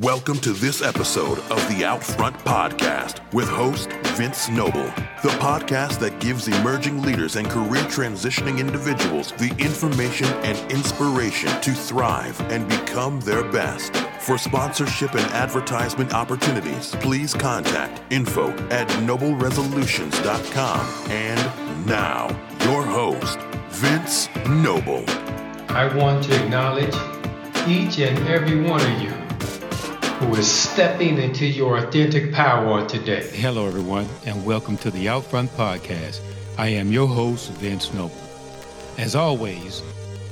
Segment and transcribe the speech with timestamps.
[0.00, 4.86] Welcome to this episode of the Outfront Podcast with host Vince Noble,
[5.22, 11.72] the podcast that gives emerging leaders and career transitioning individuals the information and inspiration to
[11.72, 13.94] thrive and become their best.
[14.20, 21.10] For sponsorship and advertisement opportunities, please contact info at nobleresolutions.com.
[21.10, 22.28] And now,
[22.64, 23.38] your host,
[23.68, 25.04] Vince Noble.
[25.68, 26.94] I want to acknowledge
[27.68, 29.19] each and every one of you
[30.20, 33.26] who is stepping into your authentic power today.
[33.32, 36.20] Hello, everyone, and welcome to the Outfront Podcast.
[36.58, 38.14] I am your host, Vince Noble.
[38.98, 39.82] As always,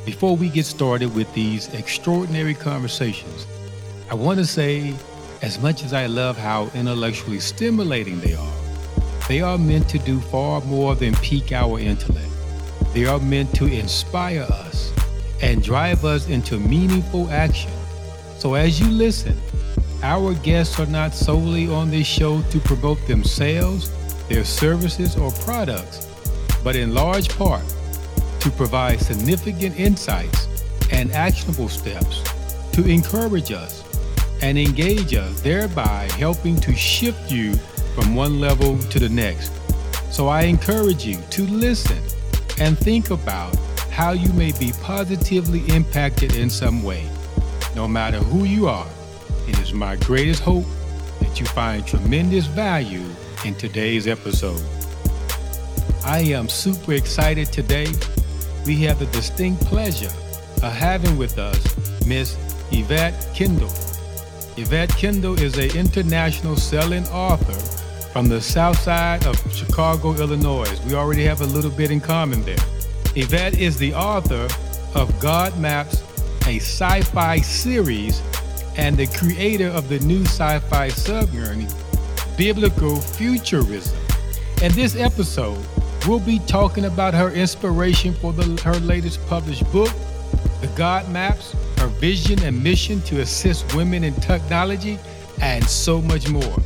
[0.05, 3.47] before we get started with these extraordinary conversations,
[4.11, 4.95] I want to say,
[5.41, 8.53] as much as I love how intellectually stimulating they are,
[9.27, 12.29] they are meant to do far more than pique our intellect.
[12.93, 14.93] They are meant to inspire us
[15.41, 17.73] and drive us into meaningful action.
[18.37, 19.35] So as you listen,
[20.03, 23.91] our guests are not solely on this show to promote themselves,
[24.29, 26.07] their services, or products,
[26.63, 27.63] but in large part
[28.41, 30.47] to provide significant insights
[30.93, 32.23] and actionable steps
[32.73, 33.83] to encourage us
[34.41, 37.55] and engage us, thereby helping to shift you
[37.95, 39.53] from one level to the next.
[40.13, 41.99] So I encourage you to listen
[42.61, 43.57] and think about
[43.91, 47.09] how you may be positively impacted in some way,
[47.75, 48.87] no matter who you are
[49.49, 50.65] it is my greatest hope
[51.21, 53.05] that you find tremendous value
[53.45, 54.63] in today's episode.
[56.05, 57.87] I am super excited today.
[58.67, 60.13] We have the distinct pleasure
[60.63, 61.59] of having with us
[62.07, 62.37] Miss
[62.71, 63.73] Yvette Kendall.
[64.57, 67.55] Yvette Kendall is an international selling author
[68.13, 70.79] from the south side of Chicago, Illinois.
[70.87, 72.57] We already have a little bit in common there.
[73.15, 74.49] Yvette is the author
[74.95, 76.03] of God Maps,
[76.47, 78.21] a sci fi series
[78.79, 81.69] and the creator of the new sci fi subgenre,
[82.39, 83.99] Biblical Futurism.
[84.63, 85.63] In this episode,
[86.07, 89.91] we'll be talking about her inspiration for the, her latest published book,
[90.61, 94.99] The God Maps, her vision and mission to assist women in technology,
[95.41, 96.57] and so much more.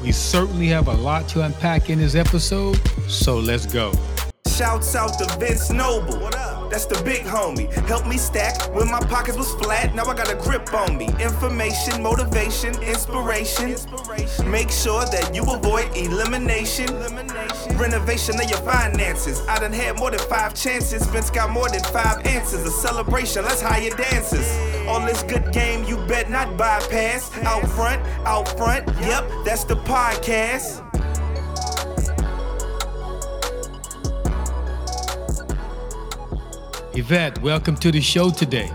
[0.00, 3.92] We certainly have a lot to unpack in this episode, so let's go.
[4.48, 6.20] Shouts out to Vince Noble.
[6.20, 6.57] What up?
[6.70, 7.72] That's the big homie.
[7.86, 9.94] Help me stack when my pockets was flat.
[9.94, 11.06] Now I got a grip on me.
[11.20, 13.76] Information, motivation, inspiration.
[14.50, 16.86] Make sure that you avoid elimination.
[17.76, 19.46] Renovation of your finances.
[19.48, 21.06] I done had more than five chances.
[21.06, 22.64] Vince got more than five answers.
[22.64, 24.48] A celebration, let's hire dancers.
[24.88, 27.30] All this good game, you bet not bypass.
[27.44, 30.87] Out front, out front, yep, that's the podcast.
[36.98, 38.68] Yvette, welcome to the show today.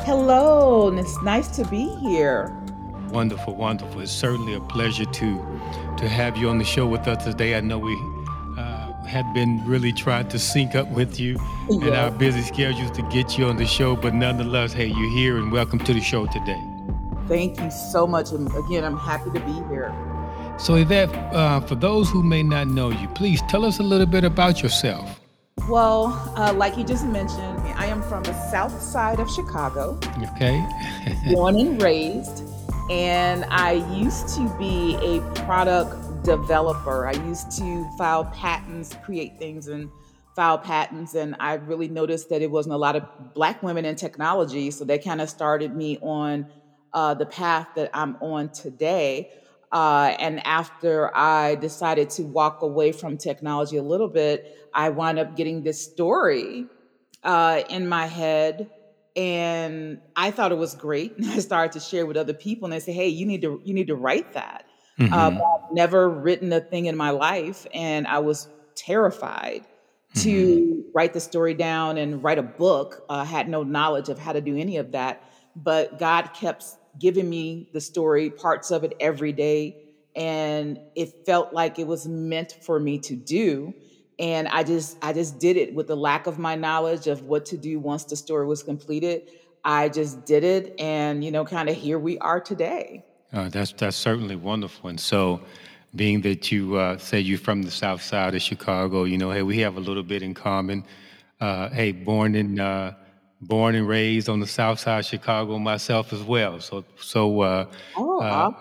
[0.00, 2.54] Hello, and it's nice to be here.
[3.08, 4.02] Wonderful, wonderful.
[4.02, 5.60] It's certainly a pleasure to
[5.96, 7.56] to have you on the show with us today.
[7.56, 7.94] I know we
[8.58, 11.86] uh, had been really trying to sync up with you yeah.
[11.86, 15.38] and our busy schedules to get you on the show, but nonetheless, hey, you're here
[15.38, 16.62] and welcome to the show today.
[17.26, 19.94] Thank you so much, and again, I'm happy to be here.
[20.58, 24.04] So, Yvette, uh, for those who may not know you, please tell us a little
[24.04, 25.21] bit about yourself.
[25.68, 29.98] Well, uh, like you just mentioned, I am from the south side of Chicago.
[30.34, 30.66] Okay.
[31.32, 32.42] born and raised.
[32.90, 37.06] And I used to be a product developer.
[37.06, 39.88] I used to file patents, create things, and
[40.34, 41.14] file patents.
[41.14, 44.72] And I really noticed that it wasn't a lot of Black women in technology.
[44.72, 46.46] So that kind of started me on
[46.92, 49.30] uh, the path that I'm on today.
[49.72, 55.18] Uh, and after I decided to walk away from technology a little bit, I wound
[55.18, 56.66] up getting this story
[57.24, 58.70] uh, in my head.
[59.16, 61.16] And I thought it was great.
[61.16, 63.60] And I started to share with other people, and they say, "Hey, you need to
[63.64, 64.66] you need to write that."
[64.98, 65.12] Mm-hmm.
[65.12, 69.66] Um, I've never written a thing in my life, and I was terrified
[70.14, 70.20] mm-hmm.
[70.20, 73.04] to write the story down and write a book.
[73.08, 75.22] I had no knowledge of how to do any of that,
[75.56, 76.64] but God kept
[76.98, 79.76] giving me the story, parts of it every day.
[80.14, 83.74] And it felt like it was meant for me to do.
[84.18, 87.46] And I just I just did it with the lack of my knowledge of what
[87.46, 89.30] to do once the story was completed.
[89.64, 93.04] I just did it and you know, kind of here we are today.
[93.32, 94.90] Uh, that's that's certainly wonderful.
[94.90, 95.40] And so
[95.94, 99.42] being that you uh, say you're from the south side of Chicago, you know, hey,
[99.42, 100.84] we have a little bit in common.
[101.40, 102.94] Uh, hey, born in uh,
[103.42, 106.60] born and raised on the south side of Chicago myself as well.
[106.60, 107.66] So, so uh,
[107.96, 108.52] oh, uh,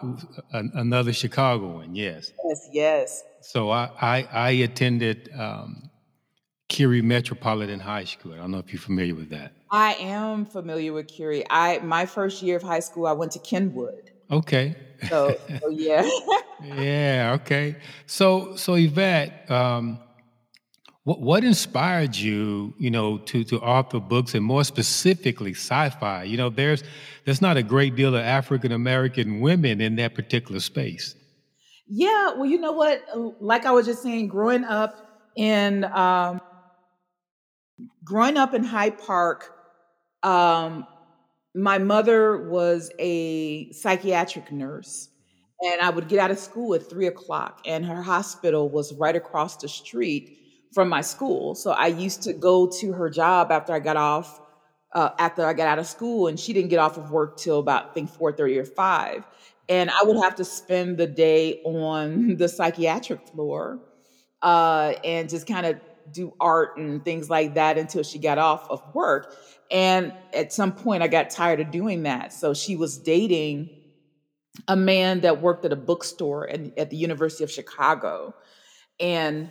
[0.74, 2.34] another Chicagoan, yes.
[2.48, 3.24] Yes, yes.
[3.42, 5.90] So I I, I attended um,
[6.68, 8.34] Curie Metropolitan High School.
[8.34, 9.54] I don't know if you're familiar with that.
[9.70, 11.46] I am familiar with Curie.
[11.50, 14.12] I my first year of high school, I went to Kenwood.
[14.30, 14.76] Okay.
[15.10, 16.10] So, so yeah.
[16.64, 17.38] yeah.
[17.42, 17.76] Okay.
[18.06, 20.00] So so Yvette, um,
[21.04, 26.24] what what inspired you, you know, to to author books and more specifically sci-fi?
[26.24, 26.84] You know, there's
[27.26, 31.16] there's not a great deal of African American women in that particular space.
[31.88, 32.34] Yeah.
[32.36, 33.04] Well, you know what?
[33.40, 36.42] Like I was just saying, growing up in um,
[38.04, 39.56] growing up in Hyde Park
[40.24, 40.86] um,
[41.56, 45.10] my mother was a psychiatric nurse,
[45.62, 49.16] and I would get out of school at three o'clock, and her hospital was right
[49.16, 50.38] across the street
[50.74, 51.56] from my school.
[51.56, 54.40] So I used to go to her job after I got off,
[54.94, 57.60] uh, after I got out of school, and she didn't get off of work till
[57.60, 59.26] about I think four thirty or five,
[59.70, 63.80] and I would have to spend the day on the psychiatric floor,
[64.42, 65.80] uh, and just kind of
[66.12, 69.36] do art and things like that until she got off of work.
[69.70, 72.34] And at some point, I got tired of doing that.
[72.34, 73.70] So she was dating
[74.68, 78.36] a man that worked at a bookstore at, at the University of Chicago.
[79.00, 79.50] And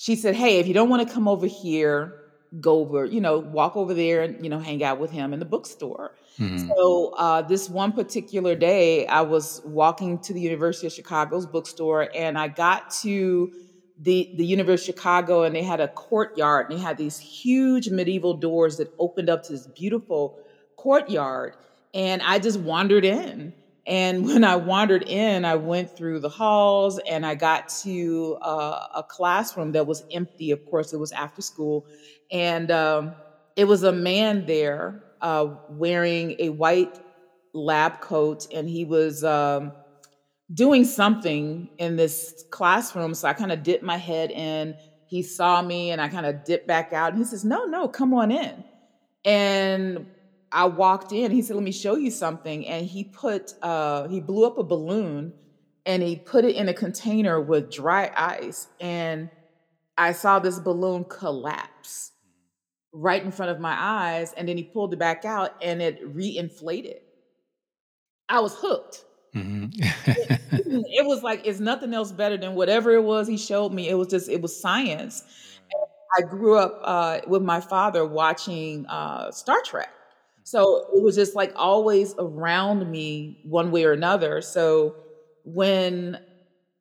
[0.00, 2.14] she said, Hey, if you don't want to come over here,
[2.60, 5.40] go over, you know, walk over there and, you know, hang out with him in
[5.40, 6.14] the bookstore.
[6.38, 6.68] Mm-hmm.
[6.68, 12.08] So uh, this one particular day, I was walking to the University of Chicago's bookstore
[12.14, 13.52] and I got to
[14.00, 17.90] the the University of Chicago, and they had a courtyard, and they had these huge
[17.90, 20.38] medieval doors that opened up to this beautiful
[20.76, 21.54] courtyard.
[21.92, 23.52] And I just wandered in.
[23.88, 28.86] And when I wandered in, I went through the halls and I got to uh,
[28.96, 30.52] a classroom that was empty.
[30.52, 31.86] Of course, it was after school.
[32.30, 33.14] And um,
[33.56, 37.00] it was a man there uh, wearing a white
[37.54, 39.72] lab coat, and he was um,
[40.52, 43.14] doing something in this classroom.
[43.14, 44.76] So I kind of dipped my head in.
[45.06, 47.12] He saw me and I kind of dipped back out.
[47.12, 48.62] And he says, No, no, come on in.
[49.24, 50.06] And
[50.52, 51.30] I walked in.
[51.30, 52.66] He said, Let me show you something.
[52.66, 55.32] And he put, uh, he blew up a balloon
[55.86, 58.68] and he put it in a container with dry ice.
[58.80, 59.30] And
[59.96, 62.12] I saw this balloon collapse
[62.92, 64.32] right in front of my eyes.
[64.34, 66.98] And then he pulled it back out and it reinflated.
[68.28, 69.04] I was hooked.
[69.34, 69.68] Mm-hmm.
[69.72, 73.88] it, it, was like it's nothing else better than whatever it was he showed me.
[73.88, 75.24] It was just it was science.
[76.16, 79.90] I grew up uh, with my father watching uh, Star Trek,
[80.48, 84.40] so it was just like always around me one way or another.
[84.40, 84.96] So
[85.44, 86.18] when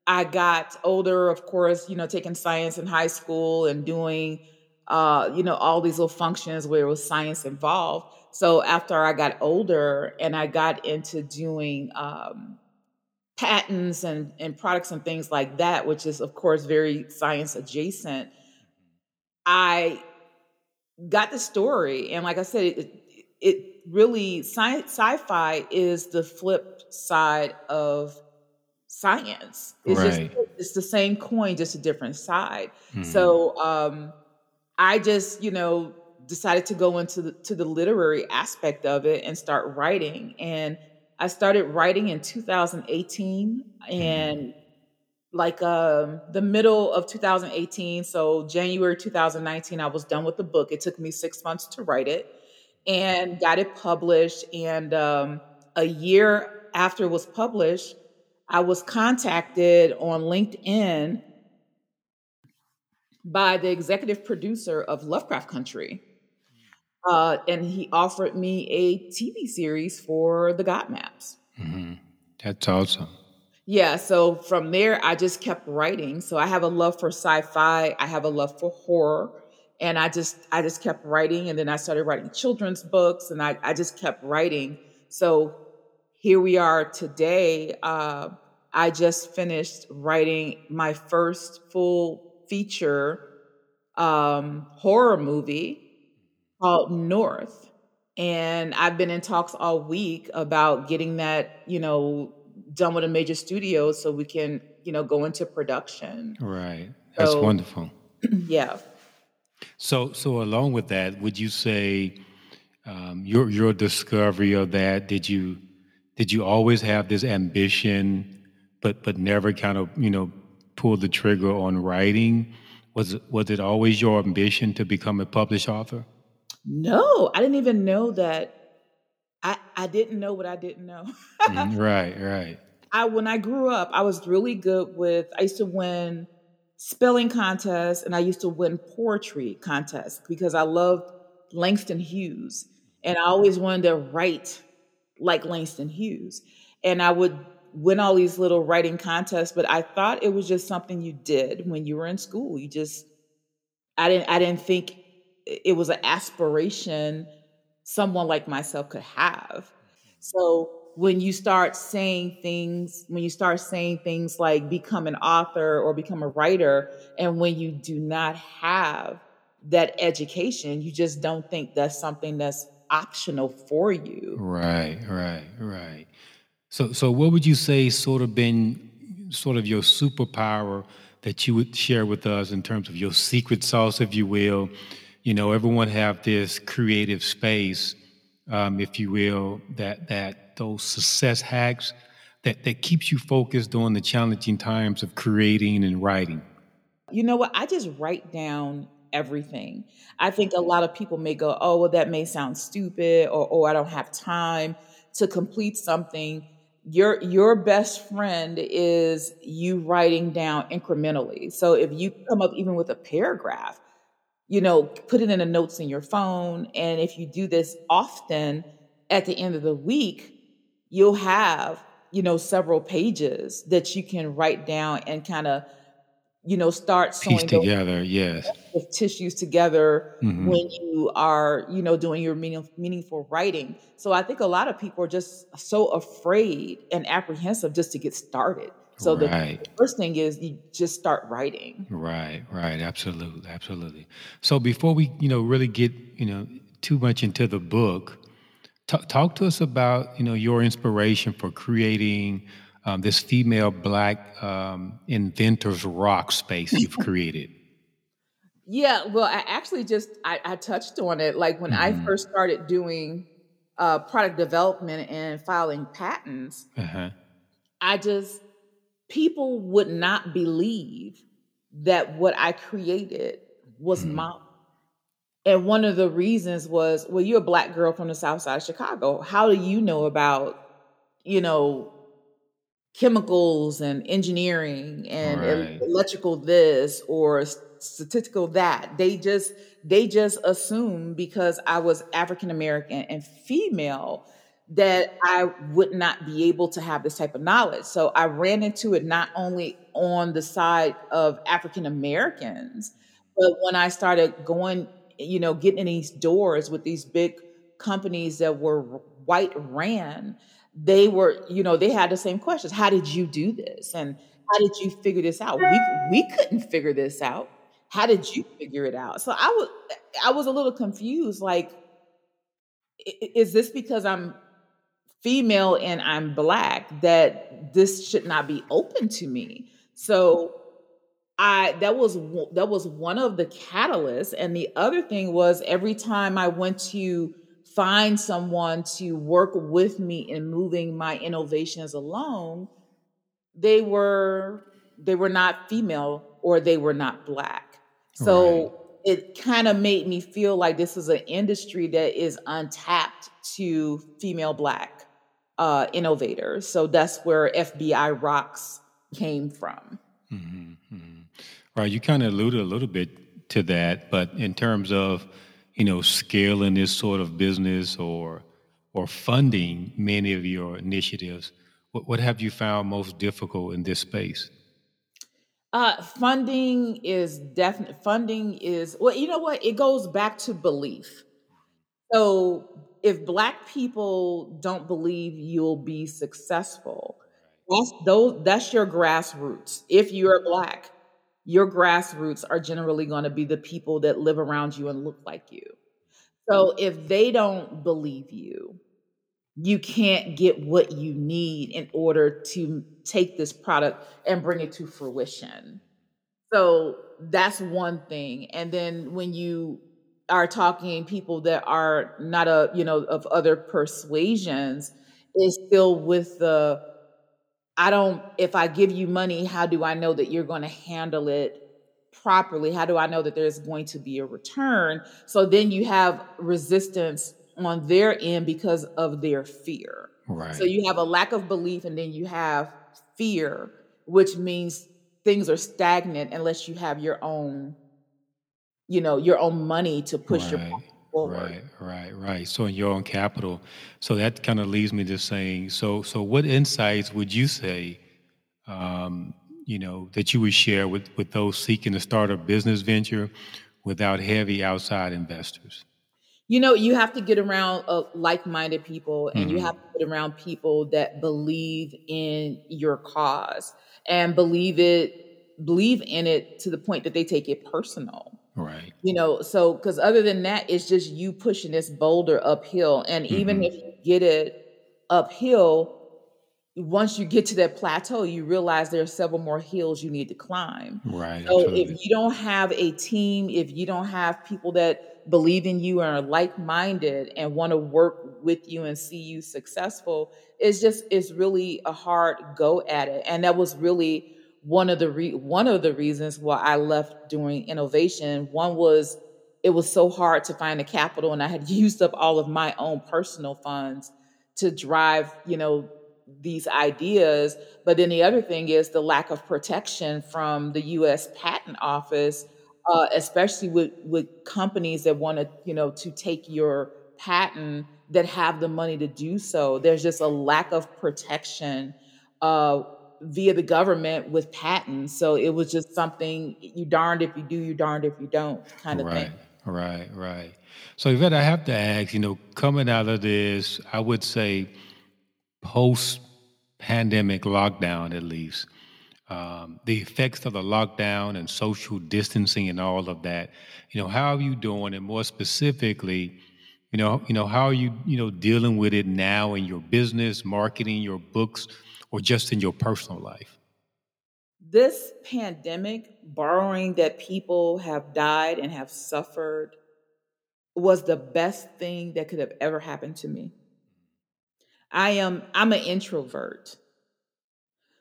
[0.05, 4.39] I got older, of course, you know, taking science in high school and doing,
[4.87, 9.13] uh, you know, all these little functions where it was science involved so after I
[9.13, 12.59] got older and I got into doing um,
[13.35, 18.29] patents and, and products and things like that, which is, of course, very science adjacent,
[19.45, 20.03] I
[21.09, 22.11] got the story.
[22.11, 23.03] And like I said, it,
[23.41, 28.15] it really, sci- sci-fi is the flip side of
[28.87, 29.75] science.
[29.85, 30.31] It's right.
[30.31, 32.71] just it's the same coin, just a different side.
[32.93, 33.03] Hmm.
[33.03, 34.13] So um,
[34.77, 35.93] I just, you know,
[36.25, 40.35] decided to go into the, to the literary aspect of it and start writing.
[40.39, 40.77] And
[41.19, 44.53] I started writing in 2018 and
[45.31, 50.71] like um, the middle of 2018, so January 2019, I was done with the book.
[50.71, 52.36] It took me six months to write it
[52.87, 54.45] and got it published.
[54.53, 55.41] And um,
[55.75, 57.95] a year after it was published,
[58.49, 61.21] I was contacted on LinkedIn
[63.25, 66.01] by the executive producer of Lovecraft Country.
[67.09, 71.37] Uh, and he offered me a TV series for the God Maps.
[71.59, 71.93] Mm-hmm.
[72.43, 73.07] That's awesome.
[73.65, 76.21] Yeah, so from there, I just kept writing.
[76.21, 77.95] So I have a love for sci-fi.
[77.99, 79.31] I have a love for horror,
[79.79, 81.49] and I just I just kept writing.
[81.49, 84.77] And then I started writing children's books, and I I just kept writing.
[85.09, 85.55] So
[86.19, 87.75] here we are today.
[87.81, 88.29] Uh,
[88.73, 93.27] I just finished writing my first full feature
[93.95, 95.81] um, horror movie
[96.61, 97.69] called North.
[98.17, 102.33] And I've been in talks all week about getting that, you know,
[102.73, 106.35] done with a major studio so we can, you know, go into production.
[106.39, 106.89] Right.
[107.15, 107.91] That's so, wonderful.
[108.47, 108.77] Yeah.
[109.77, 112.17] So, so along with that, would you say
[112.85, 115.07] um, your your discovery of that?
[115.07, 115.57] Did you
[116.15, 118.43] did you always have this ambition,
[118.81, 120.31] but but never kind of you know
[120.75, 122.53] pull the trigger on writing?
[122.93, 126.05] Was it, was it always your ambition to become a published author?
[126.65, 128.53] No, I didn't even know that.
[129.43, 131.05] I I didn't know what I didn't know.
[131.47, 132.59] Mm, right, right.
[132.91, 135.27] I when I grew up, I was really good with.
[135.37, 136.27] I used to win
[136.77, 141.11] spelling contests and I used to win poetry contests because I loved
[141.53, 142.67] Langston Hughes,
[143.03, 144.61] and I always wanted to write
[145.19, 146.41] like Langston Hughes.
[146.83, 147.37] And I would
[147.73, 151.69] win all these little writing contests, but I thought it was just something you did
[151.69, 152.57] when you were in school.
[152.57, 153.05] You just
[153.97, 154.95] I didn't I didn't think
[155.45, 157.27] it was an aspiration
[157.83, 159.71] someone like myself could have.
[160.19, 165.79] So when you start saying things, when you start saying things like become an author
[165.79, 166.89] or become a writer,
[167.19, 169.19] and when you do not have
[169.69, 174.37] that education, you just don't think that's something that's optional for you.
[174.39, 176.07] Right, right, right.
[176.69, 180.83] So, so what would you say sort of been sort of your superpower
[181.21, 184.67] that you would share with us in terms of your secret sauce, if you will?
[185.21, 187.93] You know, everyone have this creative space,
[188.49, 191.93] um, if you will, that that those success hacks
[192.43, 196.43] that that keeps you focused during the challenging times of creating and writing.
[197.11, 197.51] You know what?
[197.53, 199.85] I just write down everything.
[200.19, 203.47] I think a lot of people may go, "Oh, well, that may sound stupid," or
[203.51, 204.75] "Oh, I don't have time
[205.15, 206.43] to complete something."
[206.83, 211.51] Your your best friend is you writing down incrementally.
[211.51, 213.79] So if you come up even with a paragraph,
[214.47, 217.75] you know, put it in the notes in your phone, and if you do this
[217.89, 218.65] often,
[219.09, 220.33] at the end of the week,
[220.89, 225.63] you'll have you know several pages that you can write down and kind of
[226.47, 228.47] you know start piece together yes.
[228.93, 230.45] tissues together mm-hmm.
[230.45, 233.75] when you are you know doing your meaning, meaningful writing.
[233.97, 237.99] So i think a lot of people are just so afraid and apprehensive just to
[237.99, 238.71] get started.
[238.99, 239.63] So right.
[239.63, 241.85] the first thing is you just start writing.
[241.89, 244.07] Right right absolutely absolutely.
[244.41, 246.47] So before we you know really get you know
[246.81, 248.17] too much into the book
[248.87, 252.47] Talk, talk to us about you know your inspiration for creating
[252.85, 257.49] um, this female black um, inventors rock space you've created.
[258.65, 261.35] Yeah, well, I actually just I, I touched on it.
[261.35, 262.01] Like when mm-hmm.
[262.01, 263.27] I first started doing
[263.77, 267.09] uh, product development and filing patents, uh-huh.
[267.81, 268.41] I just
[269.09, 271.21] people would not believe
[271.83, 273.39] that what I created
[273.79, 274.15] was mm-hmm.
[274.15, 274.33] my
[275.47, 278.57] and one of the reasons was, well, you're a black girl from the south side
[278.57, 279.21] of Chicago.
[279.21, 280.61] How do you know about,
[281.23, 281.93] you know,
[282.93, 285.81] chemicals and engineering and right.
[285.81, 287.45] electrical this or
[287.79, 288.97] statistical that?
[288.97, 289.53] They just
[289.85, 294.25] they just assume because I was African American and female
[294.71, 297.85] that I would not be able to have this type of knowledge.
[297.85, 302.91] So I ran into it not only on the side of African Americans,
[303.37, 304.89] but when I started going
[305.19, 307.39] you know, getting in these doors with these big
[307.77, 308.81] companies that were
[309.25, 310.37] white ran,
[310.75, 312.71] they were, you know, they had the same questions.
[312.71, 313.93] How did you do this?
[313.95, 314.17] And
[314.51, 315.59] how did you figure this out?
[315.59, 315.79] We
[316.11, 317.49] we couldn't figure this out.
[317.89, 319.21] How did you figure it out?
[319.21, 319.69] So I was
[320.25, 321.41] I was a little confused.
[321.41, 321.71] Like,
[323.05, 324.33] is this because I'm
[325.21, 329.71] female and I'm black that this should not be open to me?
[329.93, 330.61] So
[331.39, 332.15] I that was
[332.53, 336.79] that was one of the catalysts and the other thing was every time I went
[336.91, 337.33] to
[337.75, 342.67] find someone to work with me in moving my innovations along
[343.55, 344.63] they were
[344.97, 347.77] they were not female or they were not black
[348.13, 348.63] so
[349.05, 349.17] right.
[349.17, 353.99] it kind of made me feel like this is an industry that is untapped to
[354.19, 355.05] female black
[355.59, 358.79] uh, innovators so that's where fbi rocks
[359.13, 359.99] came from
[360.31, 360.66] mm-hmm.
[361.77, 361.91] Right.
[361.91, 365.27] You kind of alluded a little bit to that, but in terms of,
[365.75, 368.41] you know, scaling this sort of business or
[368.93, 371.51] or funding many of your initiatives,
[371.91, 374.49] what, what have you found most difficult in this space?
[375.71, 378.03] Uh, funding is definite.
[378.03, 379.15] Funding is well.
[379.15, 379.63] You know what?
[379.63, 381.23] It goes back to belief.
[382.11, 382.69] So
[383.03, 387.19] if Black people don't believe you'll be successful,
[387.69, 388.43] that's those.
[388.43, 389.83] That's your grassroots.
[389.89, 390.89] If you're Black,
[391.47, 395.17] your grassroots are generally going to be the people that live around you and look
[395.25, 395.63] like you.
[396.49, 398.75] So if they don't believe you,
[399.55, 404.73] you can't get what you need in order to take this product and bring it
[404.73, 405.79] to fruition.
[406.53, 408.51] So that's one thing.
[408.51, 409.79] And then when you
[410.27, 414.91] are talking people that are not a, you know, of other persuasions,
[415.37, 416.81] is still with the
[417.77, 420.67] I don't, if I give you money, how do I know that you're going to
[420.67, 421.63] handle it
[422.11, 422.73] properly?
[422.73, 425.01] How do I know that there's going to be a return?
[425.27, 430.09] So then you have resistance on their end because of their fear.
[430.27, 430.55] Right.
[430.55, 432.73] So you have a lack of belief and then you have
[433.15, 433.71] fear,
[434.05, 434.87] which means
[435.23, 437.75] things are stagnant unless you have your own,
[438.87, 440.67] you know, your own money to push right.
[440.67, 440.79] your
[441.17, 441.51] forward.
[441.51, 442.47] Right, right, right.
[442.47, 443.61] So in your own capital.
[443.99, 447.99] So that kind of leads me to saying, so so what insights would you say,
[448.67, 449.33] um,
[449.65, 453.31] you know, that you would share with with those seeking to start a business venture
[453.85, 455.85] without heavy outside investors?
[456.47, 459.99] You know, you have to get around uh, like-minded people, and you hmm have to
[459.99, 463.73] get around people that believe in your cause
[464.07, 465.13] and believe it,
[465.63, 468.36] believe in it to the point that they take it personal.
[468.57, 468.93] Right.
[469.01, 473.05] You know, so because other than that, it's just you pushing this boulder uphill.
[473.07, 474.55] And even hmm if you get it
[475.09, 475.93] uphill,
[476.75, 480.29] once you get to that plateau, you realize there are several more hills you need
[480.29, 481.01] to climb.
[481.03, 481.47] Right.
[481.49, 484.99] So if you don't have a team, if you don't have people that
[485.29, 489.41] believe in you and are like-minded and want to work with you and see you
[489.41, 493.23] successful, it's just it's really a hard go at it.
[493.27, 494.25] And that was really
[494.67, 498.49] one of the re- one of the reasons why I left doing innovation.
[498.51, 499.17] One was
[499.63, 502.49] it was so hard to find the capital and I had used up all of
[502.49, 504.11] my own personal funds
[504.57, 505.89] to drive, you know,
[506.41, 507.55] these ideas.
[507.85, 512.45] But then the other thing is the lack of protection from the US Patent Office,
[512.93, 518.25] uh, especially with, with companies that want to, you know, to take your patent that
[518.25, 519.79] have the money to do so.
[519.79, 521.93] There's just a lack of protection
[522.41, 522.83] uh,
[523.21, 525.17] via the government with patents.
[525.17, 528.61] So it was just something you darned if you do, you darned if you don't
[528.83, 529.31] kind of thing.
[529.65, 530.09] Right.
[530.09, 530.09] Right.
[530.13, 530.53] Right.
[530.95, 534.69] So Yvette, I have to ask, you know, coming out of this, I would say
[535.61, 536.21] post
[536.79, 538.67] pandemic lockdown at least,
[539.29, 543.49] um, the effects of the lockdown and social distancing and all of that,
[543.91, 544.93] you know, how are you doing?
[544.93, 546.39] And more specifically,
[546.91, 549.81] you know, you know, how are you, you know, dealing with it now in your
[549.81, 551.67] business, marketing, your books,
[552.11, 553.57] or just in your personal life?
[554.59, 559.75] This pandemic, borrowing that people have died and have suffered,
[560.75, 563.51] was the best thing that could have ever happened to me.
[564.91, 566.75] I am I'm an introvert.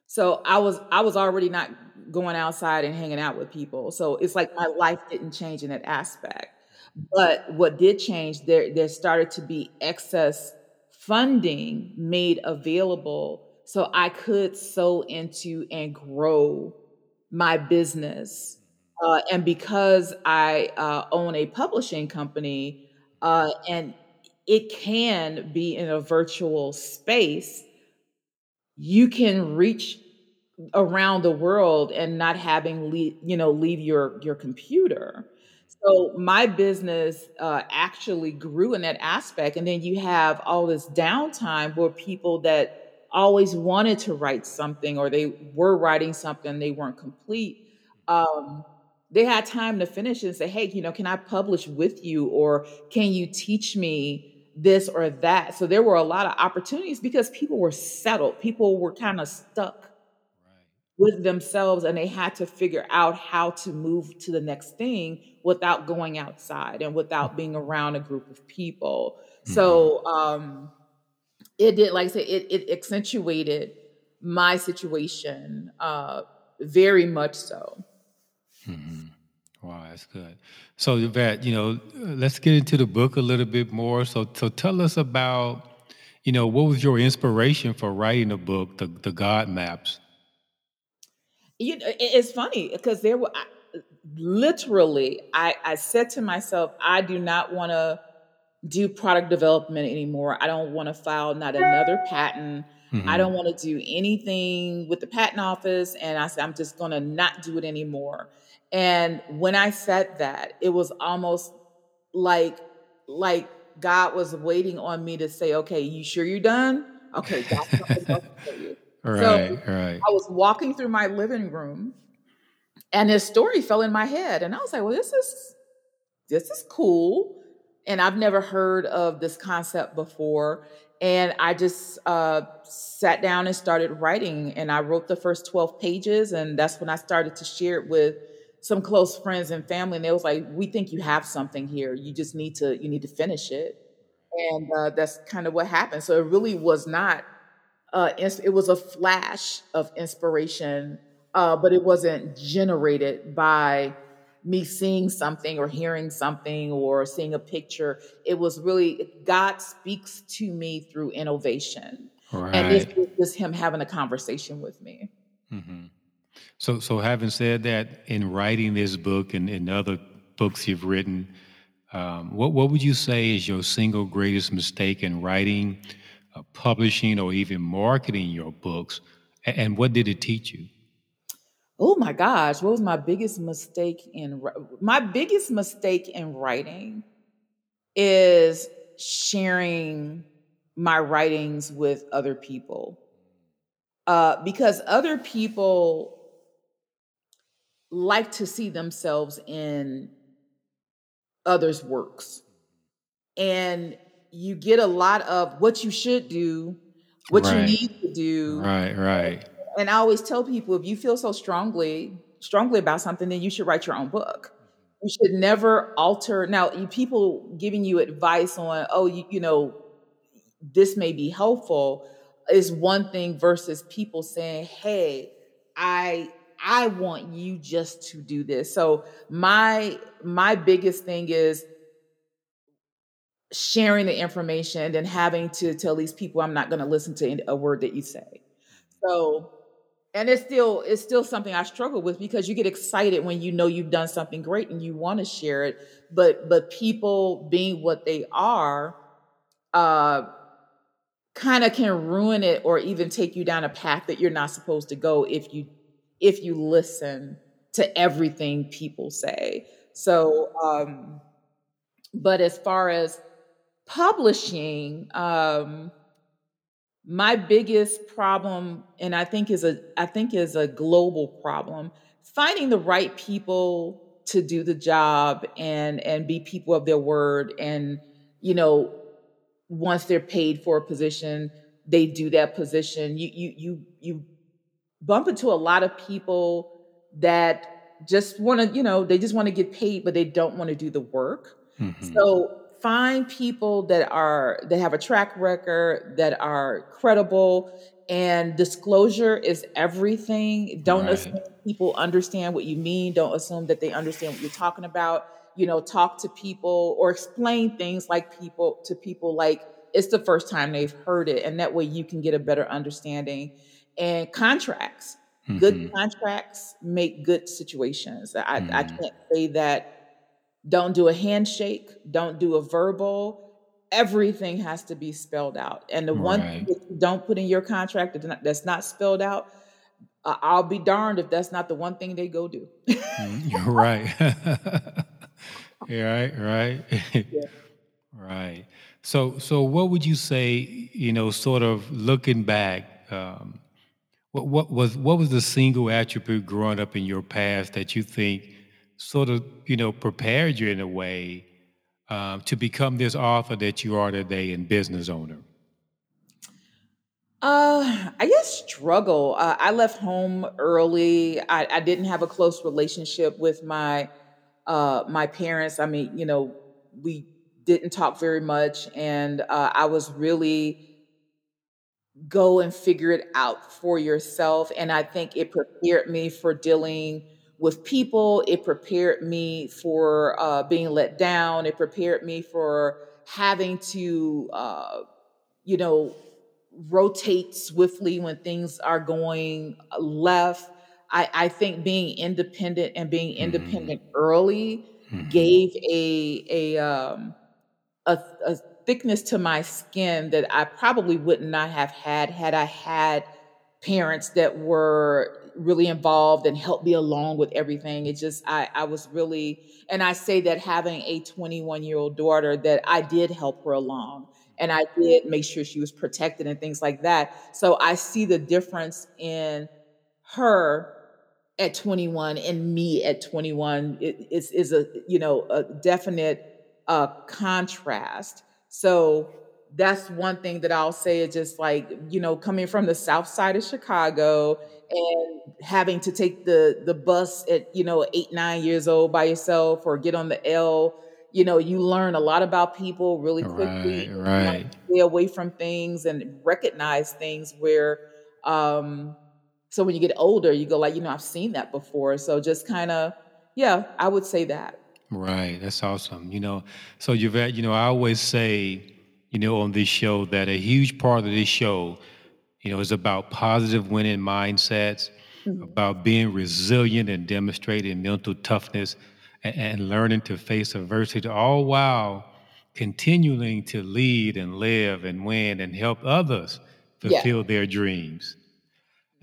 [0.06, 1.70] So I was I was already not
[2.10, 3.90] going outside and hanging out with people.
[3.90, 6.48] So it's like my life didn't change in that aspect.
[7.12, 10.52] But what did change, there there started to be excess
[10.92, 16.74] funding made available so I could sow into and grow
[17.30, 18.58] my business.
[19.04, 22.88] Uh, and because I uh, own a publishing company,
[23.22, 23.94] uh, and
[24.46, 27.64] it can be in a virtual space,
[28.76, 29.98] you can reach
[30.74, 35.26] around the world and not having le- you know leave your your computer
[35.84, 40.86] so my business uh, actually grew in that aspect and then you have all this
[40.90, 46.70] downtime where people that always wanted to write something or they were writing something they
[46.70, 47.58] weren't complete
[48.08, 48.64] um,
[49.10, 52.26] they had time to finish and say hey you know can i publish with you
[52.26, 54.22] or can you teach me
[54.58, 55.54] this or that?
[55.54, 58.38] So there were a lot of opportunities because people were settled.
[58.40, 59.90] People were kind of stuck
[60.98, 65.18] with themselves and they had to figure out how to move to the next thing
[65.42, 69.14] without going outside and without being around a group of people.
[69.46, 70.70] hmm So um
[71.58, 73.72] it did like I said, it, it accentuated
[74.20, 76.22] my situation uh
[76.60, 77.84] very much so.
[78.64, 79.06] hmm
[79.62, 80.36] Wow, that's good.
[80.76, 84.04] So, Yvette, you know, let's get into the book a little bit more.
[84.04, 85.66] So, so tell us about,
[86.22, 89.98] you know, what was your inspiration for writing the book, the the God Maps?
[91.58, 93.44] You know, it's funny because there were I,
[94.16, 98.00] literally I, I said to myself, I do not want to
[98.68, 100.38] do product development anymore.
[100.40, 102.66] I don't want to file not another patent.
[103.06, 105.94] I hmm don't want to do anything with the patent office.
[106.00, 108.28] And I said, I'm just going to not do it anymore.
[108.72, 111.52] And when I said that, it was almost
[112.12, 112.60] like,
[113.08, 116.84] like God was waiting on me to say, okay, you sure you're done?
[117.14, 118.76] Okay, got something else for you.
[119.12, 120.00] So Right, right.
[120.06, 121.94] I was walking through my living room
[122.92, 124.42] and this story fell in my head.
[124.42, 125.54] And I was like, well, this is
[126.28, 127.36] this is cool.
[127.86, 130.66] And I've never heard of this concept before.
[131.00, 134.52] And I just uh, sat down and started writing.
[134.54, 136.32] And I wrote the first 12 pages.
[136.32, 138.16] And that's when I started to share it with
[138.60, 139.96] some close friends and family.
[139.96, 141.94] And they was like, we think you have something here.
[141.94, 143.78] You just need to, you need to finish it.
[144.50, 146.02] And uh, that's kind of what happened.
[146.02, 147.24] So it really was not,
[147.92, 150.98] uh, it was a flash of inspiration,
[151.34, 153.94] uh, but it wasn't generated by
[154.46, 158.00] me seeing something or hearing something or seeing a picture.
[158.24, 162.10] It was really God speaks to me through innovation.
[162.52, 165.10] And this was just him having a conversation with me.
[165.50, 165.86] hmm
[166.58, 169.98] So, so having said that, in writing this book and in other
[170.38, 171.28] books you've written,
[171.92, 175.78] Um, what what would you say is your single greatest mistake in writing,
[176.36, 179.00] uh, publishing, or even marketing your books?
[179.46, 180.68] A- And what did it teach you?
[181.78, 184.42] Oh my gosh, what was my biggest mistake in
[184.80, 187.04] my biggest mistake in writing
[187.96, 190.24] is sharing
[190.76, 192.98] my writings with other people.
[194.06, 196.12] Uh, because other people
[197.90, 200.10] like to see themselves in
[201.44, 202.42] others' works.
[203.36, 203.96] And
[204.30, 206.78] you get a lot of what you should do,
[207.28, 208.72] what you need to do.
[208.72, 209.44] right, right,
[209.78, 213.50] And I always tell people if you feel so strongly, strongly about something, then you
[213.50, 214.52] should write your own book.
[214.52, 215.06] Mm-hmm.
[215.06, 216.46] You should never alter.
[216.46, 219.74] Now, people giving you advice on, oh, you, you know,
[220.60, 222.08] this may be helpful
[222.50, 225.32] is one thing versus people saying, "Hey,
[225.76, 226.30] I
[226.64, 231.64] I want you just to do this." So my my biggest thing is
[233.52, 237.14] sharing the information and then having to tell these people I'm not going to listen
[237.16, 238.20] to a word that you say.
[238.20, 239.08] Mm-hmm.
[239.08, 239.50] So
[240.16, 243.52] and it's still it's still something I struggle with because you get excited when you
[243.52, 245.76] know you've done something great and you want to share it,
[246.10, 248.96] but but people being what they are,
[249.74, 250.22] uh,
[251.34, 254.50] kind of can ruin it or even take you down a path that you're not
[254.50, 255.66] supposed to go if you
[256.18, 257.36] if you listen
[257.74, 259.66] to everything people say.
[259.92, 261.20] So, um,
[262.14, 263.20] but as far as
[263.84, 265.92] publishing, um,
[267.06, 271.90] my biggest problem and i think is a i think is a global problem
[272.22, 277.54] finding the right people to do the job and and be people of their word
[277.58, 278.00] and
[278.40, 278.92] you know
[279.68, 281.50] once they're paid for a position
[281.86, 283.16] they do that position.
[283.16, 284.24] You you you you
[285.00, 286.72] bump into a lot of people
[287.18, 290.56] that just want to you know they just want to get paid but they don't
[290.56, 291.56] want to do the work.
[291.78, 297.68] Hmm so find people that are that have a track record that are credible
[298.08, 300.80] and disclosure is everything.
[300.84, 303.12] Don't Right, assume people understand what you mean.
[303.12, 305.22] Don't assume that they understand what you're talking about.
[305.54, 310.18] You know, talk to people or explain things like people to people like it's the
[310.18, 313.50] first time they've heard it and that way you can get a better understanding.
[313.98, 315.18] And contracts.
[315.46, 318.34] hmm Good contracts make good situations.
[318.36, 319.84] I, I hmm can't say that
[320.68, 323.42] don't do a handshake, don't do a verbal.
[323.92, 325.84] Everything has to be spelled out.
[325.92, 329.48] And the one thing that you don't put in your contract that's not, spelled out,
[330.24, 332.66] I'll be darned if that's not the one thing they go do.
[332.88, 335.04] Mm, You're right.
[335.88, 337.42] Yeah, right, right, Yeah.
[338.12, 338.64] right.
[339.02, 340.90] So, so what would you say?
[340.92, 343.60] You know, sort of looking back, um,
[344.32, 348.02] what what was what was the single attribute growing up in your past that you
[348.02, 348.48] think
[348.96, 351.46] sort of you know prepared you in a way
[352.08, 355.38] um, to become this author that you are today and business owner?
[357.42, 359.36] Uh, I guess struggle.
[359.38, 361.40] Uh, I left home early.
[361.40, 364.08] I, I didn't have a close relationship with my
[364.66, 365.78] uh, my parents.
[365.78, 366.54] I mean, you know,
[367.02, 367.26] we
[367.64, 370.96] didn't talk very much, and uh, I was really
[372.28, 374.72] go and figure it out for yourself.
[374.76, 377.22] And I think it prepared me for dealing
[377.58, 378.42] with people.
[378.46, 381.66] It prepared me for uh, being let down.
[381.66, 385.00] It prepared me for having to, uh,
[385.64, 386.16] you know,
[386.88, 390.70] rotate swiftly when things are going left.
[391.10, 397.34] I, I think being independent and being hmm independent early hmm gave a a um,
[398.06, 402.64] a, a thickness to my skin that I probably would not have had had I
[402.64, 403.24] had
[403.82, 408.06] parents that were really involved and helped me along with everything.
[408.06, 412.16] It just I I was really and I say that having a 21 year old
[412.16, 414.26] daughter that I did help her along
[414.58, 417.30] and I did make sure she was protected and things like that.
[417.52, 419.68] So I see the difference in
[420.34, 420.88] her
[421.58, 426.40] at 21 and me at 21 it is is a you know a definite
[426.86, 429.28] uh contrast so
[429.74, 433.26] that's one thing that I'll say is just like you know coming from the south
[433.26, 434.58] side of Chicago
[434.90, 439.24] and having to take the the bus at you know 8 9 years old by
[439.24, 440.94] yourself or get on the L
[441.32, 444.76] you know you learn a lot about people really quickly Right, and you want right.
[444.88, 447.98] stay away from things and recognize things where
[448.44, 449.16] um
[449.76, 452.16] so when you get older, you go like, you know, I've seen that before.
[452.16, 453.12] So just kind of,
[453.56, 454.78] yeah, I would say that.
[455.10, 456.32] Right, that's awesome.
[456.32, 456.64] You know,
[456.98, 458.94] so Yvette, you know, I always say,
[459.30, 461.98] you know, on this show that a huge part of this show,
[462.66, 465.10] you know, is about positive winning mindsets,
[465.46, 465.62] Mhm.
[465.62, 468.96] about being resilient and demonstrating mental toughness.
[469.44, 472.24] and, and learning to face adversity, all while
[472.74, 476.58] continuing to lead and live and win and help others
[477.02, 477.10] Yeah.
[477.10, 478.36] fulfill their dreams.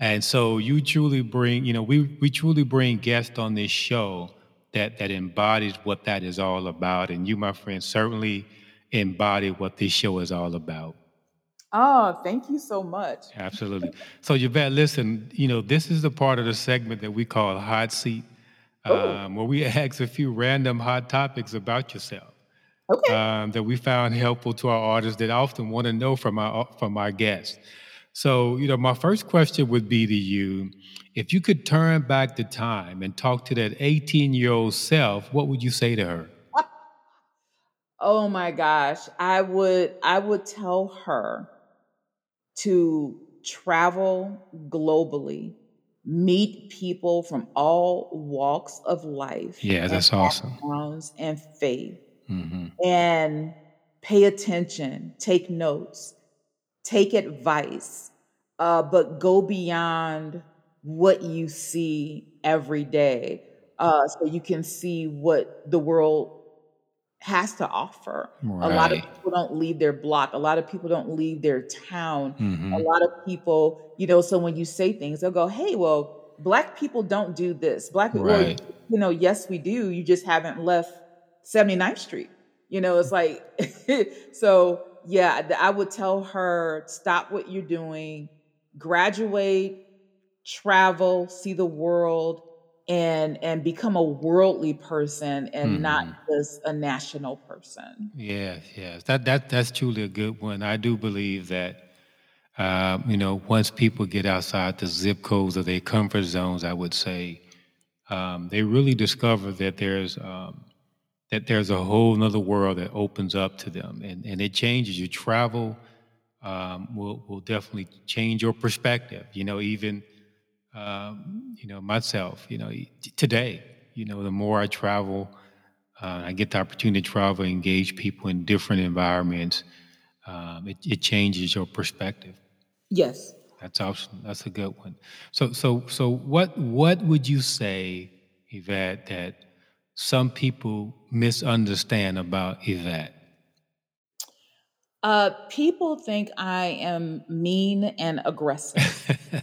[0.00, 4.30] And so you truly bring, you know, we we truly bring guests on this show
[4.72, 7.10] that that embodies what that is all about.
[7.10, 8.46] And you, my friend, certainly
[8.92, 10.96] embody what this show is all about.
[11.74, 13.26] Oh, thank you so much.
[13.36, 13.92] Absolutely.
[14.22, 17.58] So Yvette, listen, you know, this is the part of the segment that we call
[17.58, 18.24] hot seat,
[18.86, 19.24] Oh.
[19.26, 22.32] um, where we ask a few random hot topics about yourself
[22.92, 23.14] Okay.
[23.14, 26.68] um, that we found helpful to our artists that often want to know from our
[26.78, 27.58] from our guests.
[28.12, 30.70] So, you know, my first question would be to you:
[31.16, 35.32] If you could turn back the time and talk to that 18 year old self,
[35.32, 36.30] what would you say to her?
[38.00, 41.48] Oh my gosh, I would I would tell her
[42.56, 45.54] to travel globally,
[46.04, 50.56] meet people from all walks of life Yeah, that's awesome.
[51.18, 52.00] and faith.
[52.26, 53.54] Hmm and
[54.02, 56.14] pay attention, take notes,
[56.84, 58.10] take advice,
[58.58, 60.42] uh, but go beyond
[60.82, 63.44] what you see every day.
[63.78, 66.43] Uh, so you can see what the world
[67.24, 68.30] has to offer.
[68.60, 70.32] A lot of people don't leave their block.
[70.32, 72.34] A lot of people don't leave their town.
[72.38, 75.74] hmm A lot of people, you know, so when you say things, they'll go, hey,
[75.76, 77.90] well, black people don't do this.
[77.90, 78.46] Black people, well,
[78.88, 79.90] you know, yes, we do.
[79.90, 80.90] You just haven't left
[81.42, 82.30] 79th Street.
[82.68, 83.42] You know, it's like,
[84.32, 88.30] so yeah, I would tell her, stop what you're doing,
[88.78, 89.76] graduate,
[90.46, 92.40] travel, see the world,
[92.88, 98.12] and and become a worldly person and hmm not just a national person.
[98.14, 99.02] Yes, yes.
[99.04, 100.62] That that that's truly a good one.
[100.62, 101.76] I do believe that
[102.58, 106.72] um, you know once people get outside the zip codes of their comfort zones, I
[106.74, 107.42] would say
[108.10, 110.66] um, they really discover that there's um,
[111.30, 114.98] that there's a whole nother world that opens up to them, and and it changes.
[115.00, 115.78] You travel
[116.42, 119.26] um, will will definitely change your perspective.
[119.32, 120.04] You know, even
[120.74, 122.46] um, you know myself.
[122.48, 122.70] You know,
[123.16, 123.62] today,
[123.94, 125.28] you know, the more I travel.
[126.02, 129.62] Uh, I get the opportunity to travel, engage people in different environments.
[130.26, 132.34] Um, it, it changes your perspective.
[132.90, 133.32] Yes.
[133.60, 134.20] That's awesome.
[134.24, 134.96] That's a good one.
[135.32, 138.10] So, so, so, what what would you say,
[138.50, 139.36] Yvette, that
[139.94, 143.14] some people misunderstand about Yvette?
[145.02, 149.42] Uh, people think I am mean and aggressive.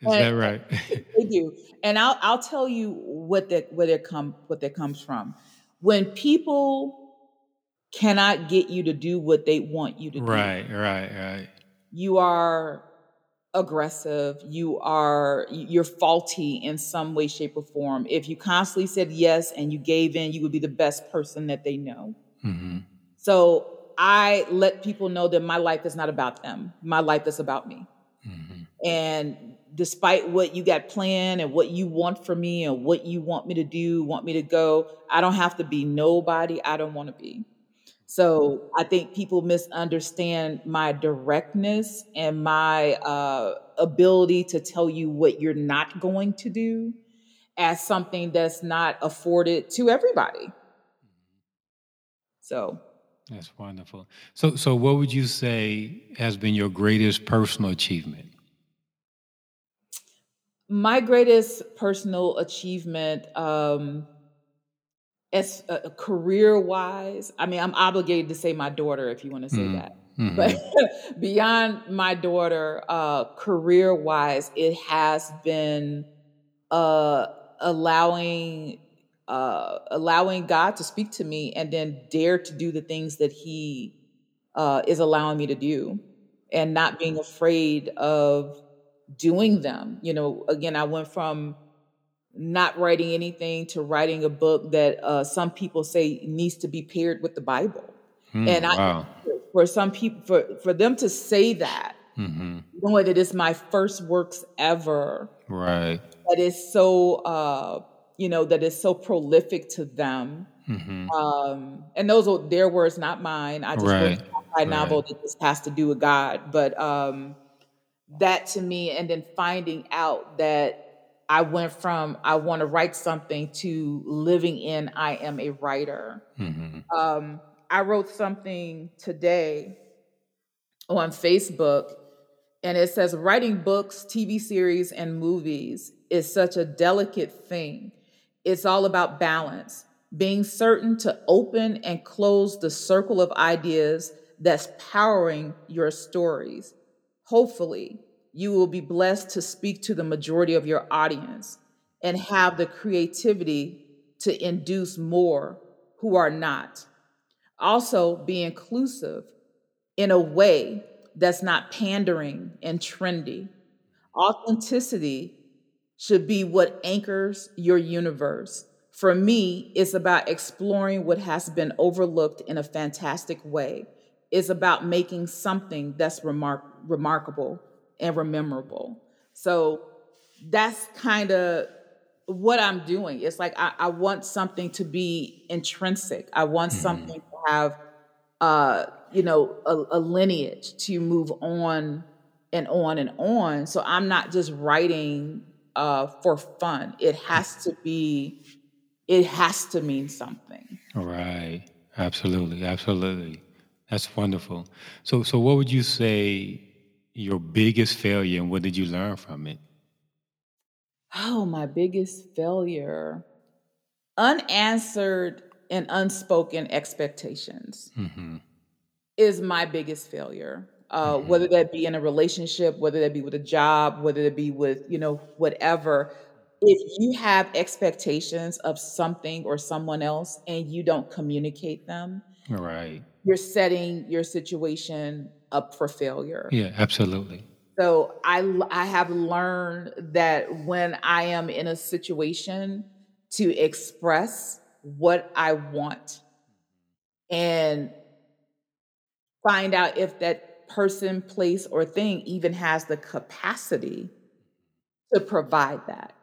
[0.00, 0.62] Is that right?
[1.16, 1.56] they do.
[1.82, 5.34] And I'll I'll tell you what that where it come what that comes from.
[5.80, 7.14] When people
[7.92, 11.48] cannot get you to do what they want you to do, right, right, right.
[11.90, 12.84] you are
[13.54, 18.06] aggressive, you are you're faulty in some way, shape, or form.
[18.08, 21.46] If you constantly said yes and you gave in, you would be the best person
[21.48, 22.14] that they know.
[22.42, 22.78] hmm
[23.16, 26.72] So I let people know that my life is not about them.
[26.82, 27.86] My life is about me.
[28.24, 33.06] hmm And despite what you got planned and what you want from me and what
[33.06, 36.60] you want me to do, want me to go, I don't have to be nobody
[36.64, 37.44] I don't want to be.
[38.06, 45.40] So I think people misunderstand my directness and my uh, ability to tell you what
[45.40, 46.94] you're not going to do
[47.58, 50.50] as something that's not afforded to everybody.
[52.40, 52.80] So
[53.30, 54.08] That's wonderful.
[54.32, 58.27] So, so, what would you say has been your greatest personal achievement?
[60.68, 64.06] My greatest personal achievement um
[65.32, 69.44] as uh, career wise i mean i'm obligated to say my daughter if you want
[69.44, 69.92] to say that.
[70.16, 70.56] Hmm but
[71.20, 76.04] beyond my daughter uh career wise it has been
[76.70, 77.26] uh
[77.60, 78.78] allowing
[79.28, 83.32] uh allowing god to speak to me and then dare to do the things that
[83.32, 83.94] he
[84.56, 86.00] uh is allowing me to do
[86.52, 88.60] and not being afraid of
[89.16, 89.98] doing them.
[90.02, 91.56] You know, again, I went from
[92.34, 96.82] not writing anything to writing a book that uh, some people say needs to be
[96.82, 97.94] paired with the Bible.
[98.34, 99.06] Mm, And I, wow.
[99.52, 104.02] for some people, for for them to say that, hmm knowing that it's my first
[104.08, 106.00] works ever, Right.
[106.28, 107.82] that is so, uh,
[108.18, 110.46] you know, that is so prolific to them.
[110.66, 113.64] hmm Um, and those are their words, not mine.
[113.64, 114.18] I just wrote Right.
[114.18, 116.52] a sci-fi novel that just has to do with God.
[116.52, 117.36] But um,
[118.18, 120.84] that to me, and then finding out that
[121.28, 126.22] I went from I want to write something to living in I am a writer.
[126.36, 127.40] hmm Um,
[127.70, 129.76] I wrote something today
[130.88, 131.94] on Facebook,
[132.62, 137.92] and it says writing books, TV series, and movies is such a delicate thing.
[138.44, 139.84] it's all about balance,
[140.16, 146.74] being certain to open and close the circle of ideas that's powering your stories.
[147.28, 148.00] Hopefully,
[148.32, 151.58] you will be blessed to speak to the majority of your audience
[152.02, 153.84] and have the creativity
[154.20, 155.58] to induce more
[155.98, 156.86] who are not.
[157.58, 159.24] Also, be inclusive
[159.98, 160.82] in a way
[161.16, 163.50] that's not pandering and trendy.
[164.16, 165.34] Authenticity
[165.98, 168.64] should be what anchors your universe.
[168.92, 173.84] For me, it's about exploring what has been overlooked in a fantastic way.
[174.30, 177.60] It's about making something that's remark- remarkable
[178.00, 179.02] and rememberable.
[179.32, 179.82] So
[180.50, 181.66] that's kind of
[182.26, 183.22] what I'm doing.
[183.22, 186.28] It's like I, I, want something to be intrinsic.
[186.32, 186.80] I want mm-hmm.
[186.80, 187.78] something to have,
[188.40, 192.04] uh, you know, a, a lineage to move on
[192.52, 193.66] and on and on.
[193.66, 195.42] So I'm not just writing
[195.74, 196.96] uh, for fun.
[196.98, 198.42] It has to be.
[199.06, 200.78] It has to mean something.
[200.94, 201.64] Right.
[201.96, 202.64] Absolutely.
[202.64, 203.42] Absolutely.
[203.90, 204.66] That's wonderful.
[205.02, 206.62] So, so what would you say
[207.14, 209.58] your biggest failure, and what did you learn from it?
[211.16, 213.24] Oh, my biggest failure.
[214.16, 218.36] Unanswered and unspoken expectations mm-hmm.
[219.16, 220.68] is my biggest failure.
[220.90, 221.28] Uh, mm-hmm.
[221.28, 224.50] Whether that be in a relationship, whether that be with a job, whether it be
[224.50, 226.12] with, you know, whatever.
[226.60, 233.02] If you have expectations of something or someone else and you don't communicate them, right,
[233.28, 236.48] you're setting your situation up for failure.
[236.50, 237.44] Yeah, absolutely.
[237.78, 242.86] So I I have learned that when I am in a situation
[243.32, 246.22] to express what I want
[247.30, 247.92] and
[249.46, 254.08] find out if that person, place, or thing even has the capacity
[255.12, 256.14] to provide that.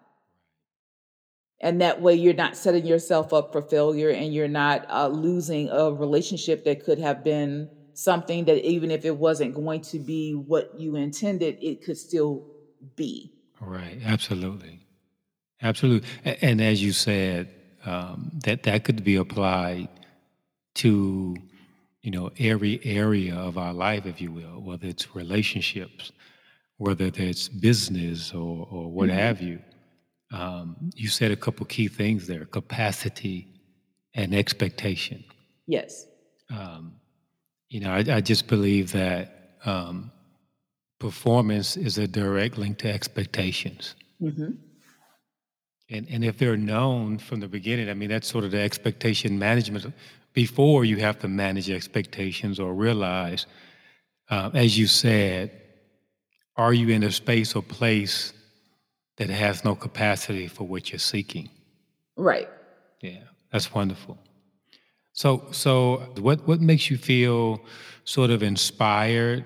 [1.61, 5.69] And that way, you're not setting yourself up for failure and you're not uh, losing
[5.69, 10.33] a relationship that could have been something that even if it wasn't going to be
[10.33, 12.45] what you intended, it could still
[12.95, 13.31] be.
[13.61, 13.99] Right.
[14.05, 14.81] Absolutely.
[15.61, 16.07] Absolutely.
[16.41, 17.49] And as you said,
[17.85, 19.87] um, that that could be applied
[20.75, 21.35] to
[22.01, 26.11] you know every area of our life, if you will, whether it's relationships,
[26.77, 29.17] whether it's business or, or what mm-hmm.
[29.17, 29.59] have you.
[30.31, 33.47] Um, you said a couple key things there: capacity
[34.13, 35.23] and expectation.
[35.67, 36.05] Yes.
[36.49, 36.93] Um,
[37.69, 40.11] you know, I, I just believe that um,
[40.99, 43.95] performance is a direct link to expectations.
[44.21, 44.51] Mm-hmm.
[45.89, 49.37] And, and if they're known from the beginning, I mean, that's sort of the expectation
[49.37, 49.93] management.
[50.33, 53.45] Before you have to manage expectations or realize,
[54.29, 55.51] uh, as you said,
[56.57, 58.33] are you in a space or place
[59.17, 61.49] that has no capacity for what you're seeking?
[62.17, 62.49] Right.
[63.01, 64.17] Yeah, that's wonderful.
[65.13, 67.61] So, so what what makes you feel
[68.03, 69.45] sort of inspired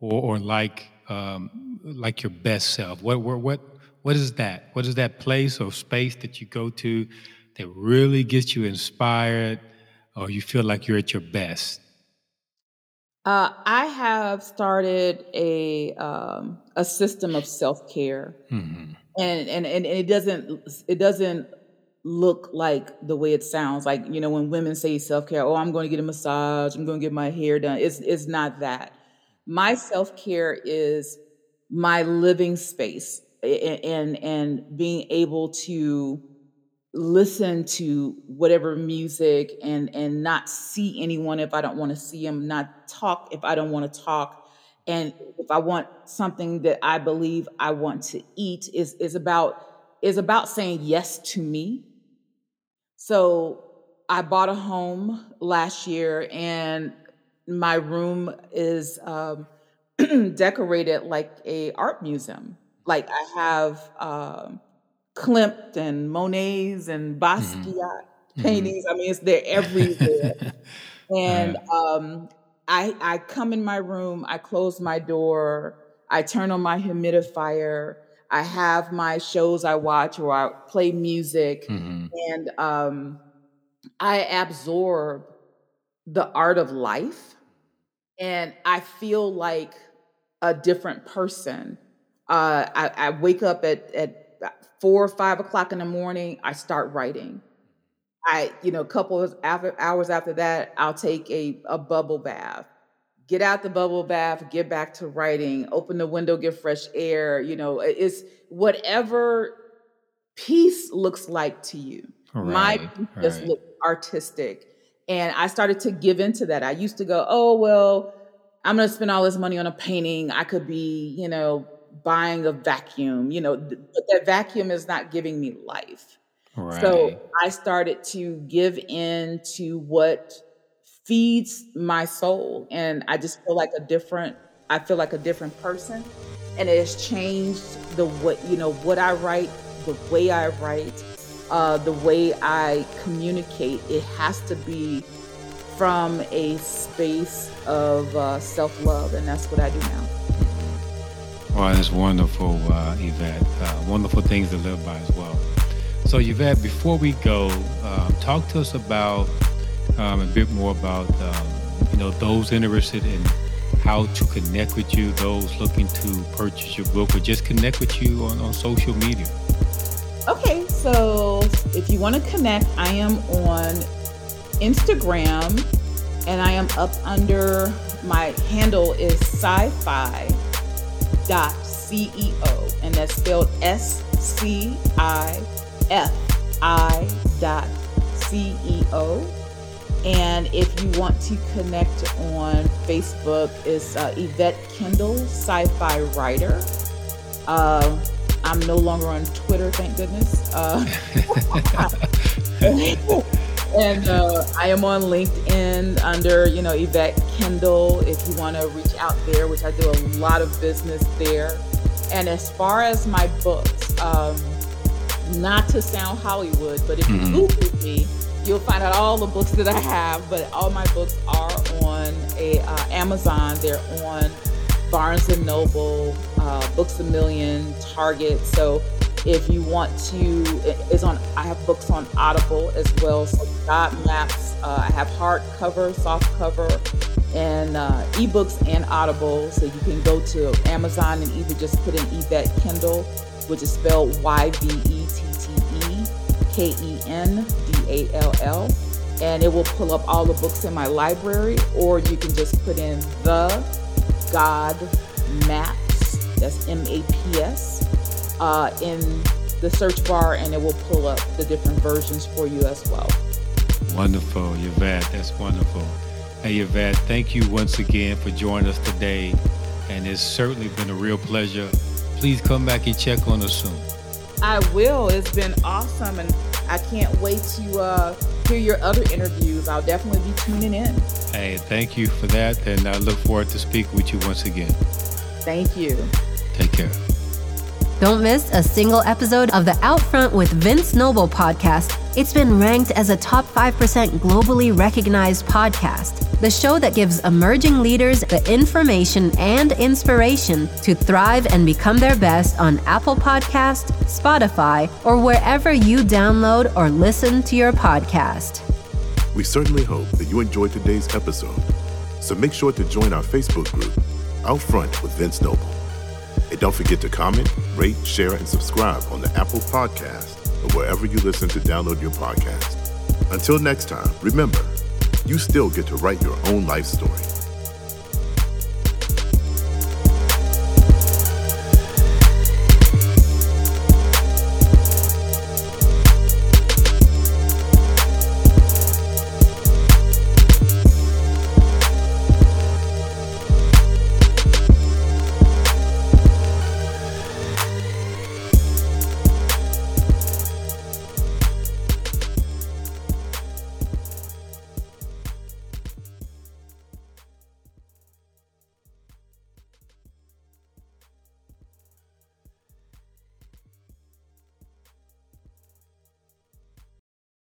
[0.00, 3.02] or, or like um, like your best self?
[3.02, 3.60] What what
[4.02, 4.70] what is that?
[4.72, 7.06] What is that place or space that you go to
[7.56, 9.60] that really gets you inspired,
[10.16, 11.80] or you feel like you're at your best?
[13.28, 18.92] Uh, I have started a um, a system of self care, mm-hmm.
[19.18, 21.46] and, and and it doesn't it doesn't
[22.04, 23.84] look like the way it sounds.
[23.84, 26.86] Like, you know, when women say self-care, oh, I'm going to get a massage, I'm
[26.86, 27.76] going to get my hair done.
[27.76, 28.94] It's it's not that.
[29.44, 31.18] My self-care is
[31.68, 36.22] my living space and and being able to
[36.94, 42.24] listen to whatever music and and not see anyone if I don't want to see
[42.24, 44.46] them, not talk if I don't want to talk.
[44.86, 49.64] And if I want something that I believe I want to eat is is about
[50.02, 51.84] is about saying yes to me
[52.96, 53.64] so
[54.08, 56.92] I bought a home last year, and
[57.46, 59.46] my room is um,
[60.34, 62.56] decorated like a art museum.
[62.86, 64.48] Like I have uh,
[65.18, 68.42] Klimt and Monet's and Basquiat mm-hmm.
[68.42, 68.84] paintings.
[68.88, 70.52] I mean, it's they're everywhere.
[71.10, 72.28] and um,
[72.68, 75.78] I I come in my room, I close my door,
[76.08, 77.96] I turn on my humidifier,
[78.30, 82.06] I have my shows I watch or I play music, mm-hmm.
[82.30, 83.18] and um,
[83.98, 85.24] I absorb
[86.06, 87.34] the art of life,
[88.20, 89.74] and I feel like
[90.42, 91.76] a different person.
[92.28, 94.27] Uh, I, I wake up at at
[94.80, 96.38] four or five o'clock in the morning.
[96.42, 97.42] I start writing.
[98.24, 102.18] I, you know, a couple of after, hours after that, I'll take a, a bubble
[102.18, 102.66] bath
[103.28, 107.40] get out the bubble bath, get back to writing, open the window, get fresh air.
[107.40, 109.54] You know, it's whatever
[110.34, 112.10] peace looks like to you.
[112.34, 113.48] Right, My peace just right.
[113.48, 114.66] looks artistic.
[115.08, 116.62] And I started to give into that.
[116.62, 118.14] I used to go, oh, well,
[118.64, 120.30] I'm going to spend all this money on a painting.
[120.30, 121.66] I could be, you know,
[122.04, 126.18] buying a vacuum, you know, but that vacuum is not giving me life.
[126.56, 126.80] Right.
[126.80, 130.34] So I started to give in to what
[131.04, 132.68] feeds my soul.
[132.70, 134.36] And I just feel like a different,
[134.68, 136.04] I feel like a different person.
[136.58, 139.50] And it has changed the what, you know, what I write,
[139.86, 141.04] the way I write,
[141.50, 143.80] uh, the way I communicate.
[143.88, 145.02] It has to be
[145.78, 149.14] from a space of uh, self love.
[149.14, 150.27] And that's what I do now.
[151.58, 152.94] Well, that's wonderful, uh.
[152.94, 155.36] Uh, wonderful things to live by as well.
[156.04, 157.50] So, Yvette, before we go,
[157.82, 159.28] um, talk to us about
[159.98, 161.46] um, a bit more about um,
[161.90, 163.20] you know those interested in
[163.82, 168.00] how to connect with you, those looking to purchase your book, or just connect with
[168.00, 169.26] you on, on social media.
[170.28, 171.40] Okay, so
[171.74, 173.74] if you want to connect, I am on
[174.60, 175.58] Instagram
[176.28, 180.28] and I am up under my handle is sci-fi
[181.28, 185.40] dot CEO and that's spelled S C I
[185.90, 186.12] F
[186.62, 187.08] I
[187.40, 187.68] dot
[188.14, 189.24] CEO.
[190.04, 196.60] And if you want to connect on Facebook, it's uh, Yvette Kendall, sci-fi writer.
[197.46, 197.98] Uh,
[198.44, 200.54] I'm no longer on Twitter, thank goodness.
[200.54, 200.84] Uh,
[203.76, 208.00] and uh, I am on LinkedIn under, you know, Yvette Kendall.
[208.00, 211.58] If you want to reach out there, which I do a lot of business there.
[212.12, 214.36] And as far as my books, um,
[215.36, 217.32] not to sound Hollywood, but if you Mhm.
[217.48, 218.06] Google me,
[218.44, 220.28] you'll find out all the books that I have.
[220.30, 221.52] But all my books are
[221.82, 223.56] on a uh, Amazon.
[223.60, 224.30] They're on
[224.90, 228.38] Barnes and Noble, uh, Books a Million, Target.
[228.46, 228.80] So
[229.28, 231.18] if you want to, it is on.
[231.36, 233.26] I have books on Audible as well.
[233.26, 234.54] So God Maps.
[234.62, 236.68] Uh, I have hardcover, soft cover,
[237.34, 239.50] and uh, ebooks and Audible.
[239.50, 243.02] So you can go to Amazon and either just put in Yvette Kendall,
[243.48, 245.52] which is spelled Y V E T T
[245.90, 246.06] E
[246.54, 248.74] K E N D A L L,
[249.20, 251.58] and it will pull up all the books in my library.
[251.76, 253.48] Or you can just put in the
[254.32, 254.80] God
[255.46, 256.16] Maps.
[256.36, 257.87] That's M A P S
[258.40, 259.00] uh, in
[259.60, 263.08] the search bar, and it will pull up the different versions for you as well.
[263.94, 265.08] Wonderful, Yvette.
[265.12, 265.86] That's wonderful.
[266.42, 269.34] Hey, Yvette, thank you once again for joining us today.
[269.90, 271.68] And it's certainly been a real pleasure.
[272.16, 273.74] Please come back and check on us soon.
[274.42, 275.08] I will.
[275.08, 276.34] It's been awesome, and
[276.68, 278.14] I can't wait to uh,
[278.46, 279.68] hear your other interviews.
[279.68, 280.94] I'll definitely be tuning in.
[281.32, 282.64] Hey, thank you for that.
[282.66, 284.70] And I look forward to speaking with you once again.
[285.42, 285.96] Thank you.
[286.54, 286.90] Take care.
[288.00, 291.98] Don't miss a single episode of the Outfront with Vince Noble podcast.
[292.16, 296.24] It's been ranked as a top 5% globally recognized podcast.
[296.40, 302.14] The show that gives emerging leaders the information and inspiration to thrive and become their
[302.14, 308.62] best on Apple Podcast, Spotify, or wherever you download or listen to your podcast.
[309.34, 311.60] We certainly hope that you enjoyed today's episode.
[312.20, 313.92] So make sure to join our Facebook group,
[314.44, 315.77] Out Front with Vince Noble.
[316.50, 321.06] And don't forget to comment, rate, share, and subscribe on the Apple Podcast or wherever
[321.06, 322.76] you listen to download your podcast.
[323.32, 324.64] Until next time, remember,
[325.26, 327.37] you still get to write your own life story.